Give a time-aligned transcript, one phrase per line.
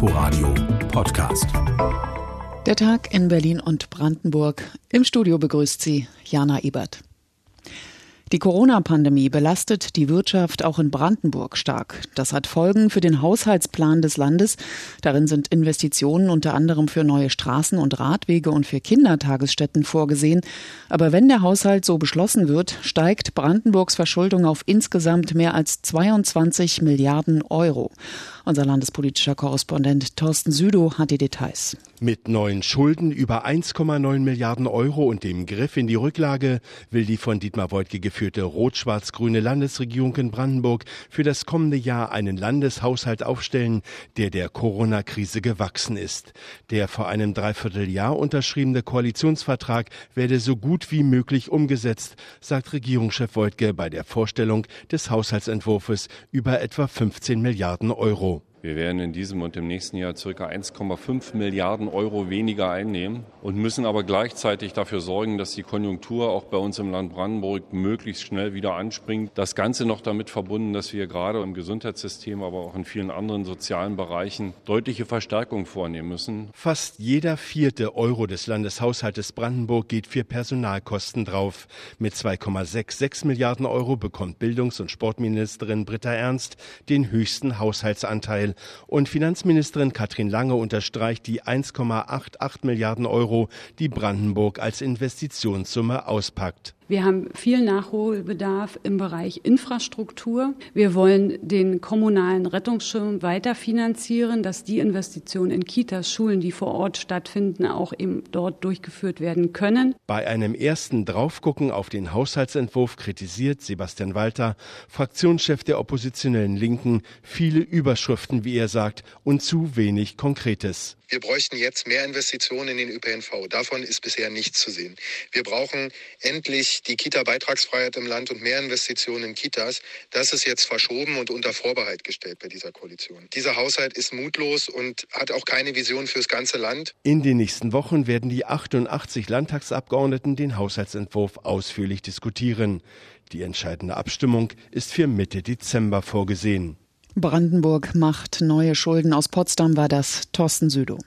[0.00, 0.54] Inforadio
[0.92, 1.48] Podcast.
[2.66, 4.62] Der Tag in Berlin und Brandenburg.
[4.90, 7.00] Im Studio begrüßt sie Jana Ebert.
[8.30, 12.02] Die Corona-Pandemie belastet die Wirtschaft auch in Brandenburg stark.
[12.14, 14.56] Das hat Folgen für den Haushaltsplan des Landes.
[15.00, 20.42] Darin sind Investitionen unter anderem für neue Straßen und Radwege und für Kindertagesstätten vorgesehen.
[20.90, 26.82] Aber wenn der Haushalt so beschlossen wird, steigt Brandenburgs Verschuldung auf insgesamt mehr als 22
[26.82, 27.90] Milliarden Euro.
[28.48, 31.76] Unser landespolitischer Korrespondent Thorsten Südow hat die Details.
[32.00, 37.18] Mit neuen Schulden über 1,9 Milliarden Euro und dem Griff in die Rücklage will die
[37.18, 43.82] von Dietmar Woidke geführte rot-schwarz-grüne Landesregierung in Brandenburg für das kommende Jahr einen Landeshaushalt aufstellen,
[44.16, 46.32] der der Corona-Krise gewachsen ist.
[46.70, 53.74] Der vor einem Dreivierteljahr unterschriebene Koalitionsvertrag werde so gut wie möglich umgesetzt, sagt Regierungschef Woidke
[53.74, 58.37] bei der Vorstellung des Haushaltsentwurfs über etwa 15 Milliarden Euro.
[58.60, 60.48] Wir werden in diesem und im nächsten Jahr ca.
[60.48, 66.44] 1,5 Milliarden Euro weniger einnehmen und müssen aber gleichzeitig dafür sorgen, dass die Konjunktur auch
[66.44, 69.30] bei uns im Land Brandenburg möglichst schnell wieder anspringt.
[69.36, 73.44] Das Ganze noch damit verbunden, dass wir gerade im Gesundheitssystem, aber auch in vielen anderen
[73.44, 76.48] sozialen Bereichen deutliche Verstärkung vornehmen müssen.
[76.52, 81.68] Fast jeder vierte Euro des Landeshaushaltes Brandenburg geht für Personalkosten drauf.
[82.00, 86.56] Mit 2,66 Milliarden Euro bekommt Bildungs- und Sportministerin Britta Ernst
[86.88, 88.64] den höchsten Haushaltsanteil Teil.
[88.86, 96.74] Und Finanzministerin Katrin Lange unterstreicht die 1,88 Milliarden Euro, die Brandenburg als Investitionssumme auspackt.
[96.90, 100.54] Wir haben viel Nachholbedarf im Bereich Infrastruktur.
[100.72, 106.96] Wir wollen den kommunalen Rettungsschirm weiterfinanzieren, dass die Investitionen in Kitas, Schulen, die vor Ort
[106.96, 109.96] stattfinden, auch eben dort durchgeführt werden können.
[110.06, 114.56] Bei einem ersten Draufgucken auf den Haushaltsentwurf kritisiert Sebastian Walter,
[114.88, 120.97] Fraktionschef der oppositionellen Linken, viele Überschriften, wie er sagt, und zu wenig Konkretes.
[121.08, 123.48] Wir bräuchten jetzt mehr Investitionen in den ÖPNV.
[123.48, 124.94] Davon ist bisher nichts zu sehen.
[125.32, 129.80] Wir brauchen endlich die Kita-Beitragsfreiheit im Land und mehr Investitionen in Kitas.
[130.10, 133.26] Das ist jetzt verschoben und unter Vorbehalt gestellt bei dieser Koalition.
[133.32, 136.94] Dieser Haushalt ist mutlos und hat auch keine Vision fürs ganze Land.
[137.02, 142.82] In den nächsten Wochen werden die 88 Landtagsabgeordneten den Haushaltsentwurf ausführlich diskutieren.
[143.32, 146.76] Die entscheidende Abstimmung ist für Mitte Dezember vorgesehen.
[147.20, 149.12] Brandenburg macht neue Schulden.
[149.12, 150.98] Aus Potsdam war das Thorsten Südow.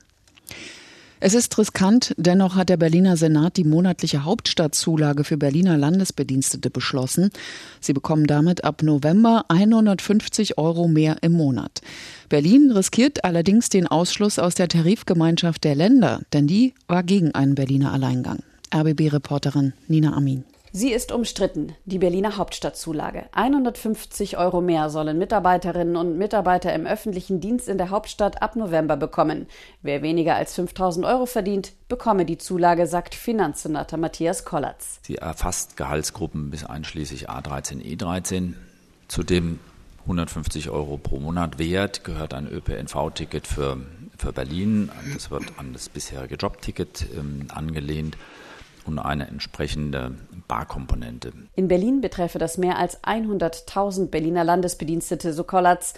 [1.24, 7.30] Es ist riskant, dennoch hat der Berliner Senat die monatliche Hauptstadtzulage für Berliner Landesbedienstete beschlossen.
[7.80, 11.82] Sie bekommen damit ab November 150 Euro mehr im Monat.
[12.28, 17.54] Berlin riskiert allerdings den Ausschluss aus der Tarifgemeinschaft der Länder, denn die war gegen einen
[17.54, 18.40] Berliner Alleingang.
[18.74, 20.44] RBB-Reporterin Nina Amin.
[20.74, 23.26] Sie ist umstritten, die Berliner Hauptstadtzulage.
[23.34, 28.96] 150 Euro mehr sollen Mitarbeiterinnen und Mitarbeiter im öffentlichen Dienst in der Hauptstadt ab November
[28.96, 29.48] bekommen.
[29.82, 35.02] Wer weniger als 5000 Euro verdient, bekomme die Zulage, sagt Finanzsenator Matthias Kollatz.
[35.02, 38.54] Sie erfasst Gehaltsgruppen bis einschließlich A13, E13.
[39.10, 39.60] Zudem
[40.04, 43.76] 150 Euro pro Monat wert gehört ein ÖPNV-Ticket für,
[44.18, 44.90] für Berlin.
[45.14, 48.16] Das wird an das bisherige Jobticket ähm, angelehnt
[48.86, 50.16] und eine entsprechende
[50.48, 51.34] Barkomponente.
[51.56, 55.94] In Berlin betreffe das mehr als 100.000 Berliner Landesbedienstete, so Kollatz.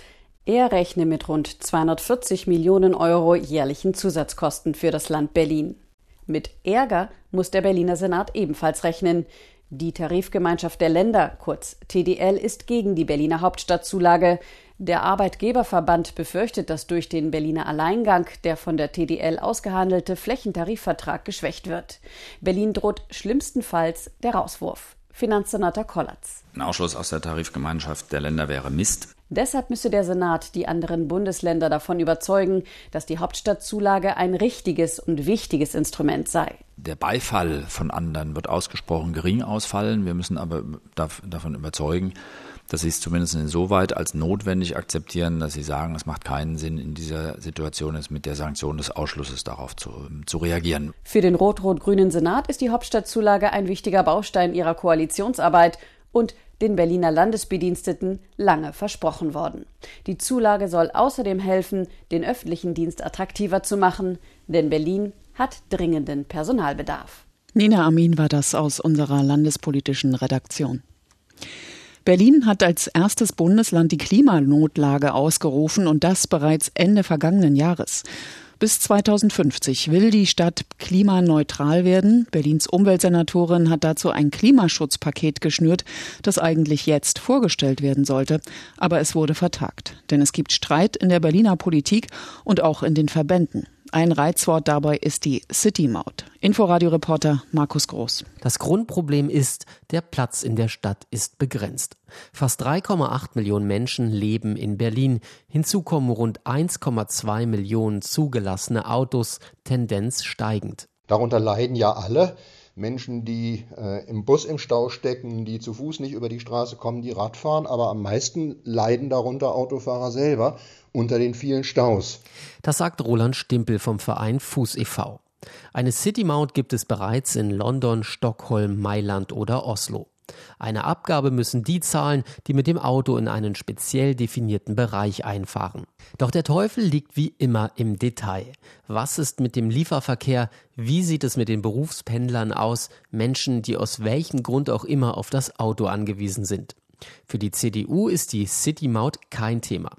[0.45, 5.75] Er rechne mit rund 240 Millionen Euro jährlichen Zusatzkosten für das Land Berlin.
[6.25, 9.25] Mit Ärger muss der Berliner Senat ebenfalls rechnen.
[9.69, 14.39] Die Tarifgemeinschaft der Länder, kurz TDL, ist gegen die Berliner Hauptstadtzulage.
[14.79, 21.67] Der Arbeitgeberverband befürchtet, dass durch den Berliner Alleingang der von der TDL ausgehandelte Flächentarifvertrag geschwächt
[21.67, 21.99] wird.
[22.41, 24.95] Berlin droht schlimmstenfalls der Rauswurf.
[25.11, 26.43] Finanzsenator Kollatz.
[26.55, 29.15] Ein Ausschluss aus der Tarifgemeinschaft der Länder wäre Mist.
[29.29, 35.25] Deshalb müsse der Senat die anderen Bundesländer davon überzeugen, dass die Hauptstadtzulage ein richtiges und
[35.25, 36.55] wichtiges Instrument sei.
[36.77, 40.05] Der Beifall von anderen wird ausgesprochen gering ausfallen.
[40.05, 40.63] Wir müssen aber
[40.95, 42.13] davon überzeugen,
[42.69, 46.77] dass sie es zumindest insoweit als notwendig akzeptieren, dass sie sagen, es macht keinen Sinn,
[46.77, 49.91] in dieser Situation jetzt mit der Sanktion des Ausschlusses darauf zu,
[50.25, 50.93] zu reagieren.
[51.03, 55.77] Für den rot-rot-grünen Senat ist die Hauptstadtzulage ein wichtiger Baustein ihrer Koalitionsarbeit
[56.13, 59.65] und den Berliner Landesbediensteten lange versprochen worden.
[60.07, 64.17] Die Zulage soll außerdem helfen, den öffentlichen Dienst attraktiver zu machen,
[64.47, 67.25] denn Berlin hat dringenden Personalbedarf.
[67.53, 70.81] Nina Amin war das aus unserer landespolitischen Redaktion.
[72.05, 78.03] Berlin hat als erstes Bundesland die Klimanotlage ausgerufen und das bereits Ende vergangenen Jahres.
[78.63, 82.27] Bis 2050 will die Stadt klimaneutral werden.
[82.31, 85.83] Berlins Umweltsenatorin hat dazu ein Klimaschutzpaket geschnürt,
[86.21, 88.39] das eigentlich jetzt vorgestellt werden sollte.
[88.77, 89.97] Aber es wurde vertagt.
[90.11, 92.07] Denn es gibt Streit in der Berliner Politik
[92.45, 93.67] und auch in den Verbänden.
[93.93, 96.25] Ein Reizwort dabei ist die City-Maut.
[96.39, 98.25] Inforadio-Reporter Markus Groß.
[98.41, 101.95] Das Grundproblem ist, der Platz in der Stadt ist begrenzt.
[102.31, 105.19] Fast 3,8 Millionen Menschen leben in Berlin.
[105.47, 110.89] Hinzu kommen rund 1,2 Millionen zugelassene Autos, Tendenz steigend.
[111.05, 112.35] Darunter leiden ja alle.
[112.75, 116.75] Menschen, die äh, im Bus im Stau stecken, die zu Fuß nicht über die Straße
[116.75, 120.57] kommen, die Rad fahren, aber am meisten leiden darunter Autofahrer selber
[120.91, 122.21] unter den vielen Staus.
[122.61, 125.19] Das sagt Roland Stimpel vom Verein Fuß e.V.
[125.73, 130.07] Eine City Mount gibt es bereits in London, Stockholm, Mailand oder Oslo.
[130.59, 135.85] Eine Abgabe müssen die zahlen, die mit dem Auto in einen speziell definierten Bereich einfahren.
[136.17, 138.51] Doch der Teufel liegt wie immer im Detail.
[138.87, 140.49] Was ist mit dem Lieferverkehr?
[140.75, 142.89] Wie sieht es mit den Berufspendlern aus?
[143.11, 146.75] Menschen, die aus welchem Grund auch immer auf das Auto angewiesen sind.
[147.25, 149.91] Für die CDU ist die City-Maut kein Thema.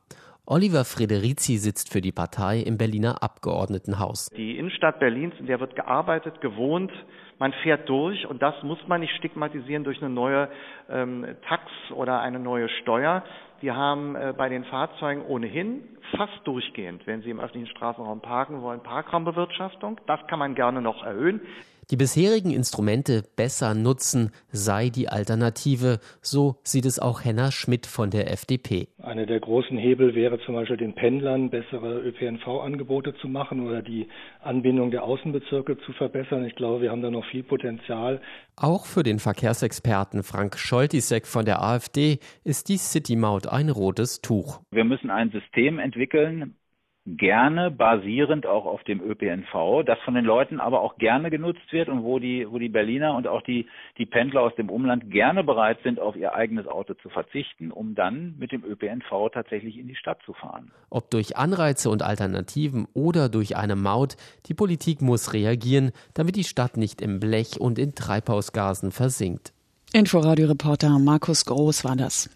[0.47, 4.29] Oliver Frederici sitzt für die Partei im Berliner Abgeordnetenhaus.
[4.37, 6.93] Die Innenstadt Berlins, in der wird gearbeitet, gewohnt,
[7.39, 10.51] man fährt durch und das muss man nicht stigmatisieren durch eine neue
[10.91, 11.65] ähm, Tax
[11.95, 13.25] oder eine neue Steuer.
[13.61, 15.83] Wir haben äh, bei den Fahrzeugen ohnehin
[16.15, 19.99] fast durchgehend, wenn Sie im öffentlichen Straßenraum parken wollen, Parkraumbewirtschaftung.
[20.07, 21.41] Das kann man gerne noch erhöhen.
[21.91, 28.11] Die bisherigen Instrumente besser nutzen sei die Alternative, so sieht es auch Henna Schmidt von
[28.11, 28.89] der FDP.
[29.03, 34.09] Einer der großen Hebel wäre zum Beispiel den Pendlern bessere ÖPNV-Angebote zu machen oder die
[34.41, 36.47] Anbindung der Außenbezirke zu verbessern.
[36.47, 38.21] Ich glaube, wir haben da noch viel Potenzial.
[38.57, 44.61] Auch für den Verkehrsexperten Frank Scholtisek von der AfD ist die City-Maut ein rotes Tuch.
[44.71, 46.57] Wir müssen ein System entwickeln,
[47.07, 51.89] gerne basierend auch auf dem ÖPNV, das von den Leuten aber auch gerne genutzt wird
[51.89, 53.67] und wo die, wo die Berliner und auch die,
[53.99, 57.95] die Pendler aus dem Umland gerne bereit sind, auf ihr eigenes Auto zu verzichten, um
[57.95, 60.71] dann mit dem ÖPNV tatsächlich in die Stadt zu fahren.
[60.89, 64.17] Ob durch Anreize und Alternativen oder durch eine Maut,
[64.47, 69.53] die Politik muss reagieren, damit die Stadt nicht im Blech und in Treibhausgasen versinkt.
[69.93, 72.31] Inforadio-Reporter Markus Groß war das.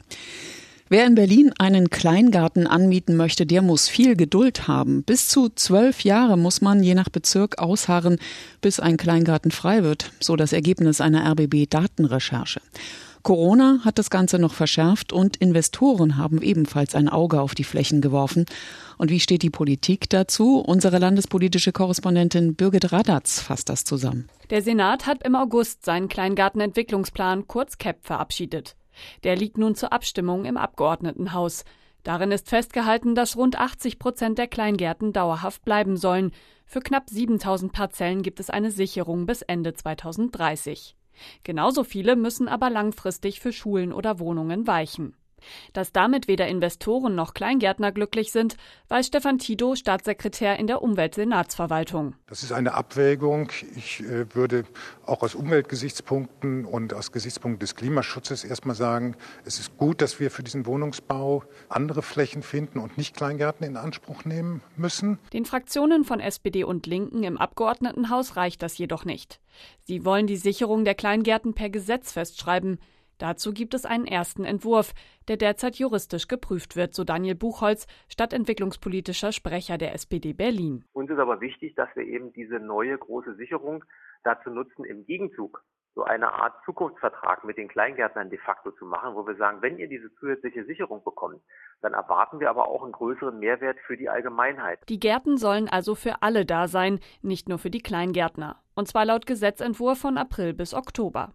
[0.90, 5.02] Wer in Berlin einen Kleingarten anmieten möchte, der muss viel Geduld haben.
[5.02, 8.18] Bis zu zwölf Jahre muss man je nach Bezirk ausharren,
[8.62, 12.62] bis ein Kleingarten frei wird, so das Ergebnis einer RBB-Datenrecherche.
[13.22, 18.00] Corona hat das Ganze noch verschärft und Investoren haben ebenfalls ein Auge auf die Flächen
[18.00, 18.46] geworfen.
[18.96, 20.60] Und wie steht die Politik dazu?
[20.60, 24.30] Unsere landespolitische Korrespondentin Birgit Radatz fasst das zusammen.
[24.48, 28.76] Der Senat hat im August seinen Kleingartenentwicklungsplan kurz CAP verabschiedet.
[29.24, 31.64] Der liegt nun zur Abstimmung im Abgeordnetenhaus.
[32.02, 36.32] Darin ist festgehalten, dass rund 80 Prozent der Kleingärten dauerhaft bleiben sollen.
[36.64, 40.96] Für knapp 7000 Parzellen gibt es eine Sicherung bis Ende 2030.
[41.42, 45.16] Genauso viele müssen aber langfristig für Schulen oder Wohnungen weichen.
[45.72, 48.56] Dass damit weder Investoren noch Kleingärtner glücklich sind,
[48.88, 52.14] weiß Stefan Tido, Staatssekretär in der Umweltsenatsverwaltung.
[52.26, 53.50] Das ist eine Abwägung.
[53.76, 54.64] Ich äh, würde
[55.06, 60.30] auch aus Umweltgesichtspunkten und aus Gesichtspunkten des Klimaschutzes erstmal sagen, es ist gut, dass wir
[60.30, 65.18] für diesen Wohnungsbau andere Flächen finden und nicht Kleingärten in Anspruch nehmen müssen.
[65.32, 69.40] Den Fraktionen von SPD und Linken im Abgeordnetenhaus reicht das jedoch nicht.
[69.84, 72.78] Sie wollen die Sicherung der Kleingärten per Gesetz festschreiben.
[73.18, 74.94] Dazu gibt es einen ersten Entwurf,
[75.26, 80.84] der derzeit juristisch geprüft wird, so Daniel Buchholz, stadtentwicklungspolitischer Sprecher der SPD Berlin.
[80.92, 83.84] Uns ist aber wichtig, dass wir eben diese neue große Sicherung
[84.22, 85.62] dazu nutzen, im Gegenzug
[85.98, 89.78] so eine Art Zukunftsvertrag mit den Kleingärtnern de facto zu machen, wo wir sagen, wenn
[89.78, 91.42] ihr diese zusätzliche Sicherung bekommt,
[91.80, 94.78] dann erwarten wir aber auch einen größeren Mehrwert für die Allgemeinheit.
[94.88, 98.62] Die Gärten sollen also für alle da sein, nicht nur für die Kleingärtner.
[98.76, 101.32] Und zwar laut Gesetzentwurf von April bis Oktober.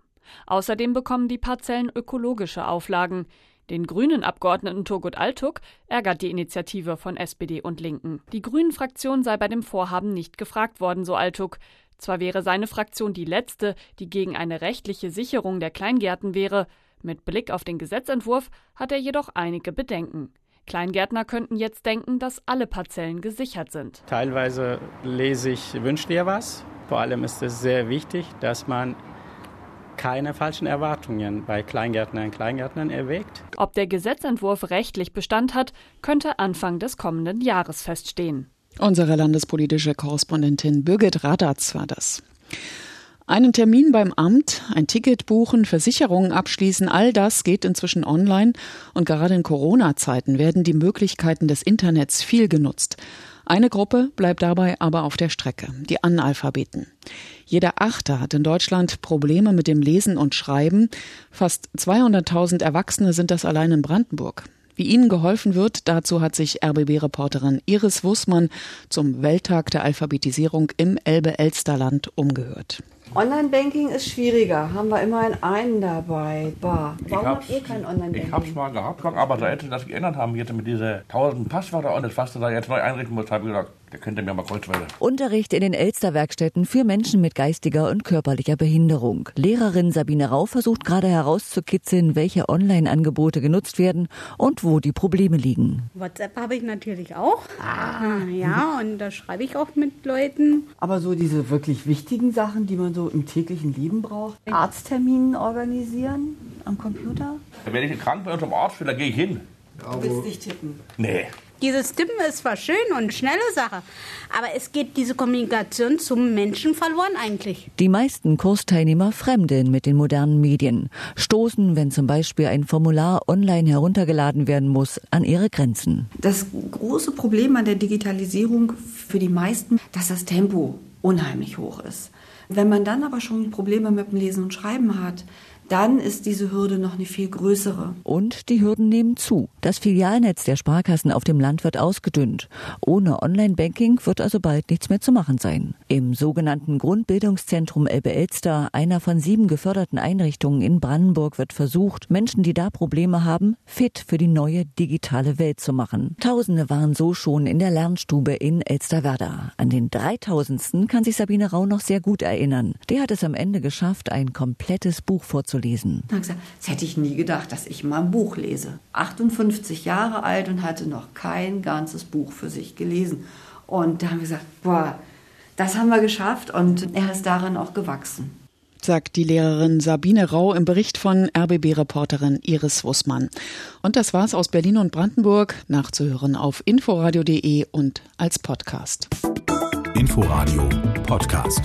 [0.47, 3.27] Außerdem bekommen die Parzellen ökologische Auflagen.
[3.69, 8.21] Den grünen Abgeordneten Turgut Altuk ärgert die Initiative von SPD und Linken.
[8.33, 11.59] Die Grünen-Fraktion sei bei dem Vorhaben nicht gefragt worden, so Altuk.
[11.97, 16.67] Zwar wäre seine Fraktion die letzte, die gegen eine rechtliche Sicherung der Kleingärten wäre.
[17.01, 20.33] Mit Blick auf den Gesetzentwurf hat er jedoch einige Bedenken.
[20.65, 24.03] Kleingärtner könnten jetzt denken, dass alle Parzellen gesichert sind.
[24.07, 26.65] Teilweise lese ich, wünscht ihr was?
[26.87, 28.95] Vor allem ist es sehr wichtig, dass man
[30.03, 33.41] keine falschen Erwartungen bei Kleingärtnern und Kleingärtnern erwägt.
[33.55, 38.47] Ob der Gesetzentwurf rechtlich Bestand hat, könnte Anfang des kommenden Jahres feststehen.
[38.79, 42.21] Unsere landespolitische Korrespondentin Birgit Radatz war das.
[43.27, 48.51] Einen Termin beim Amt, ein Ticket buchen, Versicherungen abschließen, all das geht inzwischen online
[48.93, 52.97] und gerade in Corona-Zeiten werden die Möglichkeiten des Internets viel genutzt.
[53.45, 56.87] Eine Gruppe bleibt dabei aber auf der Strecke, die Analphabeten.
[57.45, 60.89] Jeder Achte hat in Deutschland Probleme mit dem Lesen und Schreiben.
[61.29, 64.43] Fast 200.000 Erwachsene sind das allein in Brandenburg.
[64.75, 68.49] Wie ihnen geholfen wird, dazu hat sich RBB-Reporterin Iris Wussmann
[68.89, 72.81] zum Welttag der Alphabetisierung im Elbe-Elsterland umgehört.
[73.15, 74.73] Online-Banking ist schwieriger.
[74.73, 76.51] Haben wir immerhin einen dabei.
[76.59, 76.95] Bah.
[77.09, 78.27] Warum habt ihr kein Online-Banking?
[78.27, 81.93] Ich hab's mal gehabt, aber seit sie das geändert haben, jetzt mit diesen tausend Passwörter
[81.93, 84.33] und das, was du da jetzt neu einrichten musst, habe ich gesagt, der könnte mir
[84.33, 84.87] mal kurz weiter.
[84.97, 89.29] Unterricht in den Elsterwerkstätten für Menschen mit geistiger und körperlicher Behinderung.
[89.35, 94.07] Lehrerin Sabine Rau versucht gerade herauszukitzeln, welche Online-Angebote genutzt werden
[94.39, 95.83] und wo die Probleme liegen.
[95.93, 97.43] WhatsApp habe ich natürlich auch.
[97.61, 98.25] Ah.
[98.31, 100.63] Ja, und da schreibe ich auch mit Leuten.
[100.79, 106.35] Aber so diese wirklich wichtigen Sachen, die man so im täglichen Leben braucht, Arztterminen organisieren
[106.65, 107.35] am Computer.
[107.65, 109.41] Wenn ich krank bei unserem Arzt will, dann gehe ich hin.
[109.79, 110.79] Du willst nicht tippen.
[110.97, 111.25] Nee.
[111.63, 113.83] Dieses Tippen ist zwar schön und eine schnelle Sache,
[114.37, 117.71] aber es geht diese Kommunikation zum Menschen verloren eigentlich.
[117.79, 123.69] Die meisten Kursteilnehmer fremdeln mit den modernen Medien, stoßen, wenn zum Beispiel ein Formular online
[123.69, 126.07] heruntergeladen werden muss, an ihre Grenzen.
[126.19, 132.11] Das große Problem an der Digitalisierung für die meisten, dass das Tempo unheimlich hoch ist.
[132.49, 135.23] Wenn man dann aber schon Probleme mit dem Lesen und Schreiben hat,
[135.73, 137.95] dann ist diese Hürde noch eine viel größere.
[138.03, 139.49] Und die Hürden nehmen zu.
[139.61, 142.47] Das Filialnetz der Sparkassen auf dem Land wird ausgedünnt.
[142.79, 145.73] Ohne Online-Banking wird also bald nichts mehr zu machen sein.
[145.87, 152.53] Im sogenannten Grundbildungszentrum Elbe-Elster, einer von sieben geförderten Einrichtungen in Brandenburg, wird versucht, Menschen, die
[152.53, 156.15] da Probleme haben, fit für die neue digitale Welt zu machen.
[156.19, 159.53] Tausende waren so schon in der Lernstube in Elsterwerda.
[159.57, 160.87] An den 3000.
[160.87, 162.75] kann sich Sabine Rau noch sehr gut erinnern.
[162.89, 166.03] Der hat es am Ende geschafft, ein komplettes Buch vorzulesen lesen.
[166.09, 168.79] Gesagt, das hätte ich nie gedacht, dass ich mal ein Buch lese.
[168.93, 173.25] 58 Jahre alt und hatte noch kein ganzes Buch für sich gelesen.
[173.65, 174.99] Und da haben wir gesagt, boah,
[175.55, 178.43] das haben wir geschafft und er ist daran auch gewachsen
[178.85, 183.29] sagt die Lehrerin Sabine Rau im Bericht von RBB-Reporterin Iris Wussmann.
[183.81, 189.07] Und das war's aus Berlin und Brandenburg, nachzuhören auf inforadio.de und als Podcast.
[189.95, 190.67] Inforadio
[191.05, 191.61] Podcast.